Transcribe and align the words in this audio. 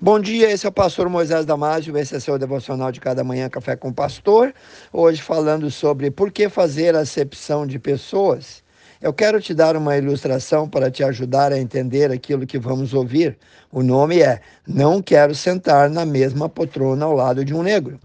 Bom 0.00 0.18
dia, 0.18 0.50
esse 0.50 0.66
é 0.66 0.68
o 0.68 0.72
pastor 0.72 1.08
Moisés 1.08 1.46
Damásio, 1.46 1.96
esse 1.96 2.16
é 2.16 2.20
seu 2.20 2.36
devocional 2.36 2.90
de 2.90 3.00
cada 3.00 3.22
manhã, 3.22 3.48
Café 3.48 3.76
com 3.76 3.92
Pastor. 3.92 4.52
Hoje 4.92 5.22
falando 5.22 5.70
sobre 5.70 6.10
por 6.10 6.32
que 6.32 6.48
fazer 6.48 6.96
acepção 6.96 7.64
de 7.64 7.78
pessoas. 7.78 8.62
Eu 9.00 9.12
quero 9.12 9.40
te 9.40 9.54
dar 9.54 9.76
uma 9.76 9.96
ilustração 9.96 10.68
para 10.68 10.90
te 10.90 11.04
ajudar 11.04 11.52
a 11.52 11.60
entender 11.60 12.10
aquilo 12.10 12.44
que 12.44 12.58
vamos 12.58 12.92
ouvir. 12.92 13.38
O 13.70 13.84
nome 13.84 14.20
é 14.20 14.40
Não 14.66 15.00
Quero 15.00 15.34
Sentar 15.34 15.88
na 15.88 16.04
Mesma 16.04 16.48
Poltrona 16.48 17.04
ao 17.04 17.14
lado 17.14 17.44
de 17.44 17.54
um 17.54 17.62
negro. 17.62 17.98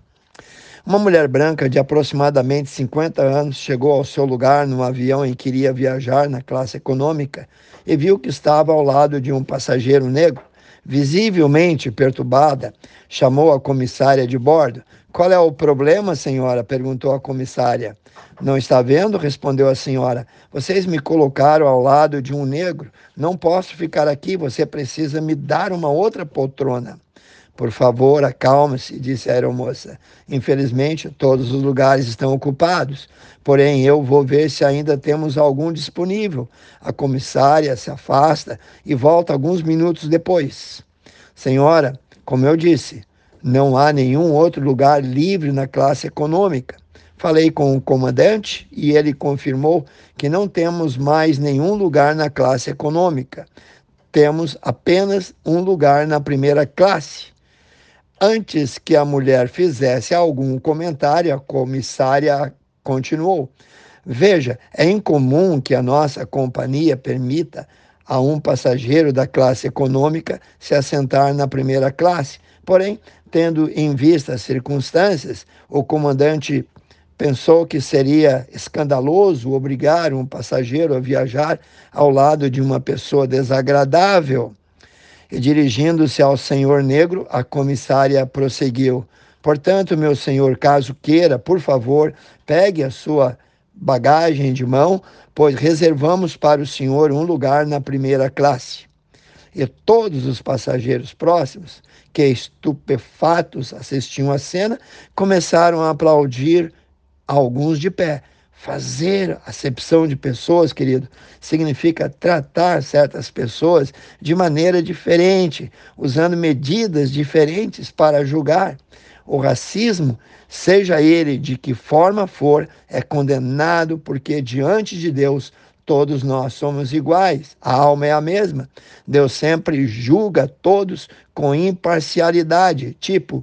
Uma 0.85 0.99
mulher 0.99 1.27
branca 1.27 1.67
de 1.67 1.79
aproximadamente 1.79 2.69
50 2.69 3.21
anos 3.21 3.57
chegou 3.57 3.91
ao 3.91 4.05
seu 4.05 4.25
lugar 4.25 4.67
num 4.67 4.83
avião 4.83 5.25
em 5.25 5.33
que 5.33 5.49
iria 5.49 5.73
viajar 5.73 6.29
na 6.29 6.41
classe 6.41 6.77
econômica 6.77 7.49
e 7.85 7.97
viu 7.97 8.19
que 8.19 8.29
estava 8.29 8.71
ao 8.71 8.83
lado 8.83 9.19
de 9.19 9.33
um 9.33 9.43
passageiro 9.43 10.05
negro 10.05 10.48
visivelmente 10.85 11.91
perturbada, 11.91 12.73
chamou 13.07 13.51
a 13.51 13.59
comissária 13.59 14.25
de 14.27 14.37
bordo. 14.37 14.83
Qual 15.11 15.31
é 15.31 15.39
o 15.39 15.51
problema, 15.51 16.15
senhora? 16.15 16.63
perguntou 16.63 17.13
a 17.13 17.19
comissária. 17.19 17.97
Não 18.41 18.57
está 18.57 18.81
vendo? 18.81 19.17
respondeu 19.17 19.67
a 19.67 19.75
senhora. 19.75 20.25
Vocês 20.51 20.85
me 20.85 20.99
colocaram 20.99 21.67
ao 21.67 21.81
lado 21.81 22.21
de 22.21 22.33
um 22.33 22.45
negro. 22.45 22.91
Não 23.17 23.35
posso 23.35 23.75
ficar 23.75 24.07
aqui, 24.07 24.37
você 24.37 24.65
precisa 24.65 25.19
me 25.19 25.35
dar 25.35 25.71
uma 25.71 25.89
outra 25.89 26.25
poltrona. 26.25 26.99
Por 27.59 27.71
favor, 27.71 28.23
acalme-se, 28.23 28.97
disse 28.97 29.29
a 29.29 29.33
aeromoça. 29.33 29.99
Infelizmente, 30.29 31.09
todos 31.09 31.51
os 31.51 31.61
lugares 31.61 32.07
estão 32.07 32.31
ocupados. 32.31 33.09
Porém, 33.43 33.83
eu 33.83 34.01
vou 34.01 34.23
ver 34.23 34.49
se 34.49 34.63
ainda 34.63 34.97
temos 34.97 35.37
algum 35.37 35.69
disponível. 35.73 36.47
A 36.79 36.93
comissária 36.93 37.75
se 37.75 37.91
afasta 37.91 38.57
e 38.85 38.95
volta 38.95 39.33
alguns 39.33 39.61
minutos 39.61 40.07
depois. 40.07 40.81
Senhora, 41.35 41.99
como 42.23 42.45
eu 42.45 42.55
disse, 42.55 43.03
não 43.43 43.77
há 43.77 43.91
nenhum 43.91 44.31
outro 44.31 44.63
lugar 44.63 45.03
livre 45.03 45.51
na 45.51 45.67
classe 45.67 46.07
econômica. 46.07 46.77
Falei 47.17 47.51
com 47.51 47.75
o 47.75 47.81
comandante 47.81 48.69
e 48.71 48.93
ele 48.93 49.13
confirmou 49.13 49.85
que 50.15 50.29
não 50.29 50.47
temos 50.47 50.95
mais 50.95 51.37
nenhum 51.37 51.73
lugar 51.73 52.15
na 52.15 52.29
classe 52.29 52.69
econômica. 52.69 53.45
Temos 54.13 54.57
apenas 54.61 55.33
um 55.45 55.59
lugar 55.59 56.07
na 56.07 56.21
primeira 56.21 56.65
classe. 56.65 57.37
Antes 58.21 58.77
que 58.77 58.97
a 58.97 59.05
mulher 59.05 59.47
fizesse 59.47 60.13
algum 60.13 60.59
comentário, 60.59 61.33
a 61.33 61.39
comissária 61.39 62.53
continuou. 62.83 63.49
Veja, 64.05 64.59
é 64.75 64.83
incomum 64.83 65.61
que 65.61 65.73
a 65.73 65.81
nossa 65.81 66.25
companhia 66.25 66.97
permita 66.97 67.65
a 68.05 68.19
um 68.19 68.37
passageiro 68.37 69.13
da 69.13 69.25
classe 69.25 69.67
econômica 69.67 70.41
se 70.59 70.75
assentar 70.75 71.33
na 71.33 71.47
primeira 71.47 71.93
classe. 71.93 72.39
Porém, 72.65 72.99
tendo 73.31 73.69
em 73.69 73.95
vista 73.95 74.33
as 74.33 74.41
circunstâncias, 74.41 75.45
o 75.69 75.81
comandante 75.81 76.67
pensou 77.17 77.65
que 77.65 77.79
seria 77.79 78.45
escandaloso 78.51 79.53
obrigar 79.53 80.13
um 80.13 80.25
passageiro 80.25 80.93
a 80.93 80.99
viajar 80.99 81.57
ao 81.89 82.09
lado 82.09 82.49
de 82.49 82.59
uma 82.61 82.81
pessoa 82.81 83.25
desagradável. 83.25 84.53
E 85.31 85.39
dirigindo-se 85.39 86.21
ao 86.21 86.35
senhor 86.35 86.81
negro, 86.81 87.27
a 87.29 87.43
comissária 87.43 88.25
prosseguiu: 88.25 89.05
Portanto, 89.41 89.95
meu 89.95 90.15
senhor, 90.15 90.57
caso 90.57 90.95
queira, 91.01 91.37
por 91.37 91.59
favor, 91.59 92.13
pegue 92.45 92.83
a 92.83 92.89
sua 92.89 93.37
bagagem 93.73 94.51
de 94.53 94.65
mão, 94.65 95.01
pois 95.35 95.55
reservamos 95.55 96.35
para 96.35 96.61
o 96.61 96.65
senhor 96.65 97.11
um 97.11 97.21
lugar 97.21 97.65
na 97.65 97.79
primeira 97.79 98.29
classe. 98.29 98.89
E 99.55 99.65
todos 99.65 100.25
os 100.25 100.41
passageiros 100.41 101.13
próximos, 101.13 101.81
que 102.11 102.25
estupefatos 102.25 103.73
assistiam 103.73 104.31
à 104.31 104.39
cena, 104.39 104.79
começaram 105.15 105.81
a 105.81 105.91
aplaudir, 105.91 106.73
alguns 107.27 107.79
de 107.79 107.91
pé. 107.91 108.23
Fazer 108.61 109.39
acepção 109.45 110.05
de 110.05 110.17
pessoas, 110.17 110.73
querido, 110.73 111.07
significa 111.39 112.09
tratar 112.09 112.83
certas 112.83 113.31
pessoas 113.31 113.93
de 114.19 114.35
maneira 114.35 114.83
diferente, 114.83 115.71
usando 115.97 116.35
medidas 116.35 117.09
diferentes 117.09 117.89
para 117.89 118.25
julgar. 118.25 118.77
O 119.25 119.37
racismo, 119.37 120.19
seja 120.49 121.01
ele 121.01 121.37
de 121.37 121.57
que 121.57 121.73
forma 121.73 122.27
for, 122.27 122.67
é 122.89 123.01
condenado 123.01 123.97
porque 123.97 124.41
diante 124.41 124.99
de 124.99 125.09
Deus 125.09 125.53
todos 125.85 126.21
nós 126.21 126.53
somos 126.53 126.91
iguais, 126.91 127.55
a 127.61 127.73
alma 127.73 128.07
é 128.07 128.11
a 128.11 128.19
mesma. 128.19 128.69
Deus 129.07 129.31
sempre 129.31 129.87
julga 129.87 130.49
todos 130.49 131.07
com 131.33 131.55
imparcialidade, 131.55 132.93
tipo, 132.99 133.41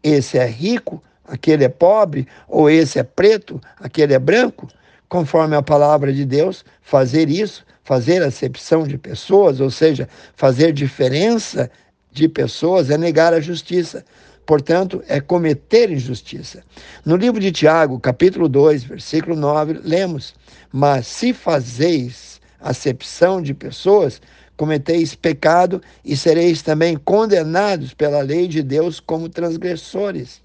esse 0.00 0.38
é 0.38 0.46
rico, 0.46 1.02
aquele 1.28 1.64
é 1.64 1.68
pobre, 1.68 2.26
ou 2.48 2.68
esse 2.68 2.98
é 2.98 3.02
preto, 3.02 3.60
aquele 3.78 4.14
é 4.14 4.18
branco, 4.18 4.66
conforme 5.08 5.54
a 5.54 5.62
palavra 5.62 6.12
de 6.12 6.24
Deus, 6.24 6.64
fazer 6.82 7.28
isso, 7.28 7.64
fazer 7.84 8.22
acepção 8.22 8.86
de 8.86 8.98
pessoas, 8.98 9.60
ou 9.60 9.70
seja, 9.70 10.08
fazer 10.34 10.72
diferença 10.72 11.70
de 12.10 12.28
pessoas, 12.28 12.90
é 12.90 12.98
negar 12.98 13.32
a 13.32 13.40
justiça. 13.40 14.04
Portanto, 14.44 15.02
é 15.06 15.20
cometer 15.20 15.90
injustiça. 15.90 16.62
No 17.04 17.16
livro 17.16 17.38
de 17.38 17.52
Tiago, 17.52 18.00
capítulo 18.00 18.48
2, 18.48 18.84
versículo 18.84 19.36
9, 19.36 19.80
lemos: 19.84 20.34
Mas 20.72 21.06
se 21.06 21.34
fazeis 21.34 22.40
acepção 22.58 23.42
de 23.42 23.52
pessoas, 23.52 24.20
cometeis 24.56 25.14
pecado 25.14 25.80
e 26.04 26.16
sereis 26.16 26.62
também 26.62 26.96
condenados 26.96 27.94
pela 27.94 28.20
lei 28.20 28.48
de 28.48 28.62
Deus 28.62 29.00
como 29.00 29.28
transgressores. 29.28 30.40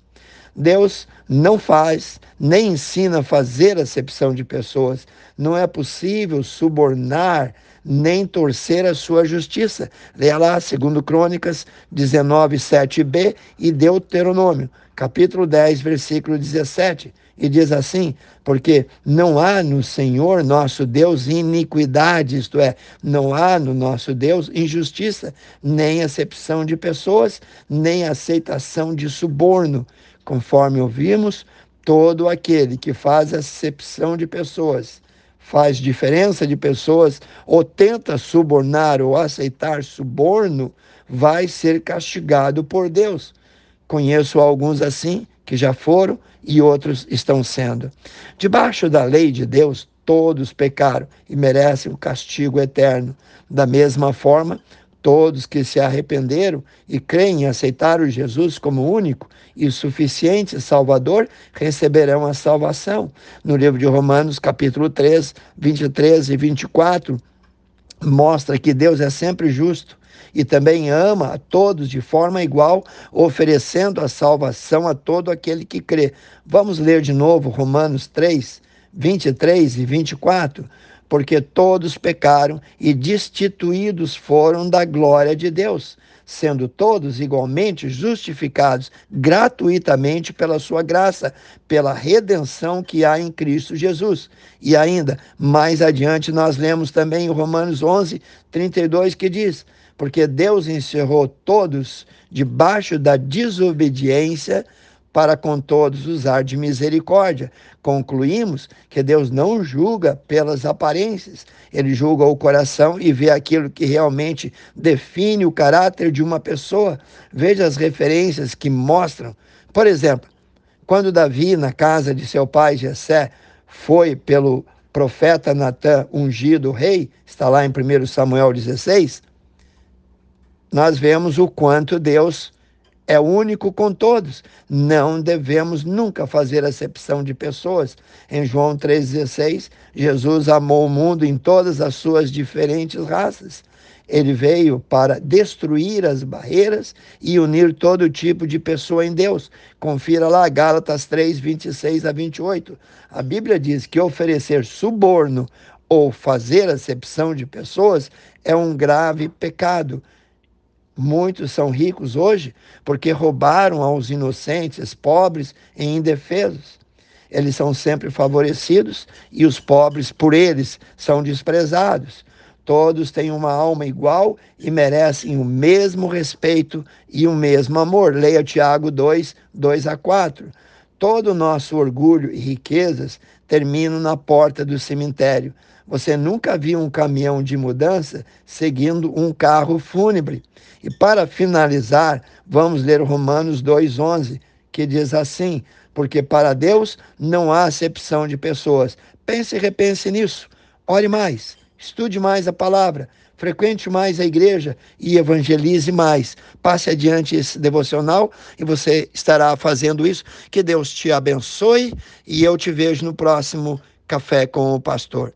Deus 0.55 1.07
não 1.27 1.57
faz, 1.57 2.19
nem 2.39 2.67
ensina 2.69 3.19
a 3.19 3.23
fazer 3.23 3.77
acepção 3.77 4.33
de 4.33 4.43
pessoas. 4.43 5.07
Não 5.37 5.57
é 5.57 5.65
possível 5.65 6.43
subornar 6.43 7.53
nem 7.85 8.25
torcer 8.25 8.85
a 8.85 8.93
sua 8.93 9.25
justiça. 9.25 9.89
Leia 10.15 10.37
lá, 10.37 10.59
segundo 10.59 11.03
Crônicas 11.03 11.65
19, 11.91 12.57
7b 12.57 13.35
e 13.59 13.71
Deuteronômio, 13.71 14.69
capítulo 14.95 15.45
10, 15.45 15.81
versículo 15.81 16.37
17. 16.37 17.13
E 17.37 17.49
diz 17.49 17.71
assim: 17.71 18.15
porque 18.43 18.85
não 19.05 19.39
há 19.39 19.63
no 19.63 19.81
Senhor 19.81 20.43
nosso 20.43 20.85
Deus 20.85 21.27
iniquidade, 21.27 22.37
isto 22.37 22.59
é, 22.59 22.75
não 23.01 23.33
há 23.33 23.57
no 23.57 23.73
nosso 23.73 24.13
Deus 24.13 24.51
injustiça, 24.53 25.33
nem 25.61 26.03
acepção 26.03 26.65
de 26.65 26.77
pessoas, 26.77 27.41
nem 27.69 28.05
aceitação 28.05 28.93
de 28.93 29.09
suborno. 29.09 29.85
Conforme 30.23 30.79
ouvimos, 30.79 31.45
todo 31.83 32.29
aquele 32.29 32.77
que 32.77 32.93
faz 32.93 33.33
acepção 33.33 34.15
de 34.15 34.27
pessoas, 34.27 35.01
faz 35.39 35.77
diferença 35.77 36.45
de 36.47 36.55
pessoas, 36.55 37.19
ou 37.45 37.63
tenta 37.63 38.17
subornar 38.17 39.01
ou 39.01 39.17
aceitar 39.17 39.83
suborno, 39.83 40.73
vai 41.09 41.47
ser 41.47 41.81
castigado 41.81 42.63
por 42.63 42.89
Deus. 42.89 43.33
Conheço 43.87 44.39
alguns 44.39 44.81
assim, 44.81 45.27
que 45.45 45.57
já 45.57 45.73
foram 45.73 46.17
e 46.43 46.61
outros 46.61 47.07
estão 47.09 47.43
sendo. 47.43 47.91
Debaixo 48.37 48.89
da 48.89 49.03
lei 49.03 49.31
de 49.31 49.45
Deus, 49.45 49.87
todos 50.05 50.51
pecaram 50.53 51.07
e 51.29 51.35
merecem 51.35 51.91
o 51.91 51.97
castigo 51.97 52.59
eterno. 52.59 53.15
Da 53.49 53.65
mesma 53.65 54.13
forma, 54.13 54.59
Todos 55.03 55.45
que 55.45 55.65
se 55.65 55.81
arrependeram 55.81 56.63
e 56.87 56.97
creem 56.97 57.41
em 57.41 57.45
aceitar 57.45 57.99
o 57.99 58.09
Jesus 58.09 58.57
como 58.57 58.89
único 58.89 59.29
e 59.53 59.69
suficiente 59.69 60.61
Salvador 60.61 61.27
receberão 61.51 62.25
a 62.25 62.33
salvação. 62.33 63.11
No 63.43 63.57
livro 63.57 63.77
de 63.77 63.85
Romanos, 63.85 64.39
capítulo 64.39 64.89
3, 64.89 65.35
23 65.57 66.29
e 66.29 66.37
24, 66.37 67.17
mostra 68.01 68.57
que 68.57 68.73
Deus 68.73 69.01
é 69.01 69.09
sempre 69.09 69.49
justo 69.49 69.97
e 70.33 70.43
também 70.43 70.89
ama 70.89 71.33
a 71.33 71.37
todos 71.37 71.89
de 71.89 72.01
forma 72.01 72.43
igual, 72.43 72.83
oferecendo 73.11 74.01
a 74.01 74.07
salvação 74.07 74.87
a 74.87 74.93
todo 74.93 75.31
aquele 75.31 75.65
que 75.65 75.79
crê. 75.79 76.13
Vamos 76.45 76.79
ler 76.79 77.01
de 77.01 77.13
novo 77.13 77.49
Romanos 77.49 78.07
3, 78.07 78.61
23 78.93 79.77
e 79.77 79.85
24 79.85 80.69
porque 81.13 81.39
todos 81.39 81.95
pecaram 81.95 82.59
e 82.79 82.91
destituídos 82.91 84.15
foram 84.15 84.67
da 84.67 84.83
glória 84.83 85.35
de 85.35 85.51
Deus, 85.51 85.95
sendo 86.25 86.67
todos 86.67 87.21
igualmente 87.21 87.87
justificados 87.87 88.91
gratuitamente 89.11 90.33
pela 90.33 90.57
sua 90.57 90.81
graça, 90.81 91.31
pela 91.67 91.93
redenção 91.93 92.81
que 92.81 93.05
há 93.05 93.19
em 93.19 93.31
Cristo 93.31 93.75
Jesus. 93.75 94.27
E 94.59 94.75
ainda, 94.75 95.19
mais 95.37 95.83
adiante, 95.83 96.31
nós 96.31 96.57
lemos 96.57 96.89
também 96.89 97.27
em 97.27 97.31
Romanos 97.31 97.83
11, 97.83 98.19
32, 98.49 99.13
que 99.13 99.29
diz: 99.29 99.67
Porque 99.97 100.27
Deus 100.27 100.67
encerrou 100.67 101.27
todos 101.27 102.05
debaixo 102.31 102.97
da 102.97 103.15
desobediência 103.15 104.65
para 105.13 105.37
com 105.37 105.61
todos 105.61 106.07
usar 106.07 106.43
de 106.43 106.57
misericórdia. 106.57 107.51
Concluímos 107.83 108.67
que 108.89 109.03
Deus 109.03 109.29
não 109.29 109.63
julga 109.63 110.15
pelas 110.27 110.65
aparências, 110.65 111.45
ele 111.71 111.93
julga 111.93 112.25
o 112.25 112.35
coração 112.35 112.99
e 112.99 113.13
vê 113.13 113.29
aquilo 113.29 113.69
que 113.69 113.85
realmente 113.85 114.51
define 114.75 115.45
o 115.45 115.51
caráter 115.51 116.11
de 116.11 116.23
uma 116.23 116.39
pessoa. 116.39 116.99
Veja 117.31 117.65
as 117.65 117.77
referências 117.77 118.55
que 118.55 118.69
mostram. 118.71 119.35
Por 119.71 119.85
exemplo, 119.85 120.27
quando 120.87 121.11
Davi, 121.11 121.55
na 121.55 121.71
casa 121.71 122.13
de 122.13 122.25
seu 122.25 122.47
pai 122.47 122.75
Jessé, 122.75 123.29
foi 123.67 124.15
pelo 124.15 124.65
profeta 124.91 125.53
Natã 125.53 126.07
ungido 126.11 126.71
rei, 126.71 127.09
está 127.25 127.49
lá 127.49 127.65
em 127.65 127.69
1 127.69 128.05
Samuel 128.05 128.53
16, 128.53 129.21
nós 130.73 130.97
vemos 130.97 131.37
o 131.37 131.47
quanto 131.47 131.99
Deus 131.99 132.51
é 133.05 133.19
único 133.19 133.71
com 133.71 133.93
todos. 133.93 134.43
Não 134.67 135.21
devemos 135.21 135.83
nunca 135.83 136.25
fazer 136.25 136.65
acepção 136.65 137.23
de 137.23 137.31
pessoas. 137.31 137.95
Em 138.27 138.43
João 138.43 138.75
3,16, 138.75 139.69
Jesus 139.95 140.49
amou 140.49 140.87
o 140.87 140.89
mundo 140.89 141.23
em 141.23 141.37
todas 141.37 141.79
as 141.79 141.93
suas 141.93 142.31
diferentes 142.31 143.05
raças. 143.05 143.63
Ele 144.09 144.33
veio 144.33 144.79
para 144.79 145.19
destruir 145.19 146.07
as 146.07 146.23
barreiras 146.23 146.95
e 147.21 147.39
unir 147.39 147.75
todo 147.75 148.09
tipo 148.09 148.47
de 148.47 148.57
pessoa 148.57 149.05
em 149.05 149.13
Deus. 149.13 149.51
Confira 149.79 150.27
lá 150.27 150.49
Gálatas 150.49 151.05
3, 151.05 151.37
26 151.37 152.03
a 152.03 152.11
28. 152.11 152.77
A 153.11 153.21
Bíblia 153.21 153.59
diz 153.59 153.85
que 153.85 153.99
oferecer 153.99 154.65
suborno 154.65 155.47
ou 155.87 156.11
fazer 156.11 156.67
acepção 156.67 157.35
de 157.35 157.45
pessoas 157.45 158.09
é 158.43 158.55
um 158.55 158.75
grave 158.75 159.29
pecado. 159.29 160.01
Muitos 160.95 161.51
são 161.51 161.71
ricos 161.71 162.15
hoje 162.15 162.53
porque 162.85 163.11
roubaram 163.11 163.81
aos 163.81 164.09
inocentes, 164.09 164.93
pobres 164.93 165.55
e 165.75 165.83
indefesos. 165.83 166.79
Eles 167.31 167.55
são 167.55 167.73
sempre 167.73 168.11
favorecidos 168.11 169.07
e 169.31 169.43
os 169.45 169.59
pobres, 169.59 170.11
por 170.11 170.35
eles, 170.35 170.79
são 170.95 171.23
desprezados. 171.23 172.23
Todos 172.63 173.11
têm 173.11 173.31
uma 173.31 173.51
alma 173.51 173.85
igual 173.85 174.37
e 174.59 174.69
merecem 174.69 175.35
o 175.37 175.43
mesmo 175.43 176.07
respeito 176.07 176.85
e 177.11 177.27
o 177.27 177.33
mesmo 177.33 177.79
amor. 177.79 178.15
Leia 178.15 178.43
Tiago 178.43 178.91
2, 178.91 179.35
2 179.53 179.87
a 179.87 179.97
4. 179.97 180.49
Todo 180.99 181.31
o 181.31 181.33
nosso 181.33 181.75
orgulho 181.75 182.31
e 182.31 182.37
riquezas 182.37 183.19
terminam 183.47 183.99
na 183.99 184.15
porta 184.15 184.63
do 184.63 184.77
cemitério. 184.77 185.53
Você 185.87 186.15
nunca 186.15 186.57
viu 186.57 186.79
um 186.79 186.89
caminhão 186.89 187.43
de 187.43 187.57
mudança 187.57 188.25
seguindo 188.45 189.17
um 189.19 189.33
carro 189.33 189.77
fúnebre. 189.79 190.41
E 190.81 190.89
para 190.89 191.27
finalizar, 191.27 192.23
vamos 192.47 192.83
ler 192.83 193.01
Romanos 193.01 193.61
2,11, 193.61 194.39
que 194.71 194.85
diz 194.85 195.13
assim: 195.13 195.63
Porque 195.93 196.23
para 196.23 196.53
Deus 196.53 196.97
não 197.19 197.51
há 197.51 197.65
acepção 197.65 198.27
de 198.27 198.37
pessoas. 198.37 198.97
Pense 199.25 199.55
e 199.55 199.59
repense 199.59 200.09
nisso. 200.09 200.49
Ore 200.87 201.07
mais, 201.07 201.57
estude 201.77 202.19
mais 202.19 202.47
a 202.47 202.53
palavra, 202.53 203.07
frequente 203.35 203.89
mais 203.89 204.19
a 204.19 204.25
igreja 204.25 204.77
e 204.99 205.17
evangelize 205.17 205.91
mais. 205.91 206.35
Passe 206.61 206.89
adiante 206.89 207.35
esse 207.35 207.59
devocional 207.59 208.31
e 208.57 208.63
você 208.63 209.09
estará 209.13 209.55
fazendo 209.57 210.07
isso. 210.07 210.23
Que 210.49 210.63
Deus 210.63 210.93
te 210.93 211.11
abençoe 211.11 211.93
e 212.25 212.43
eu 212.43 212.57
te 212.57 212.71
vejo 212.71 213.05
no 213.05 213.13
próximo 213.13 213.81
Café 214.07 214.45
com 214.45 214.75
o 214.75 214.79
Pastor. 214.81 215.33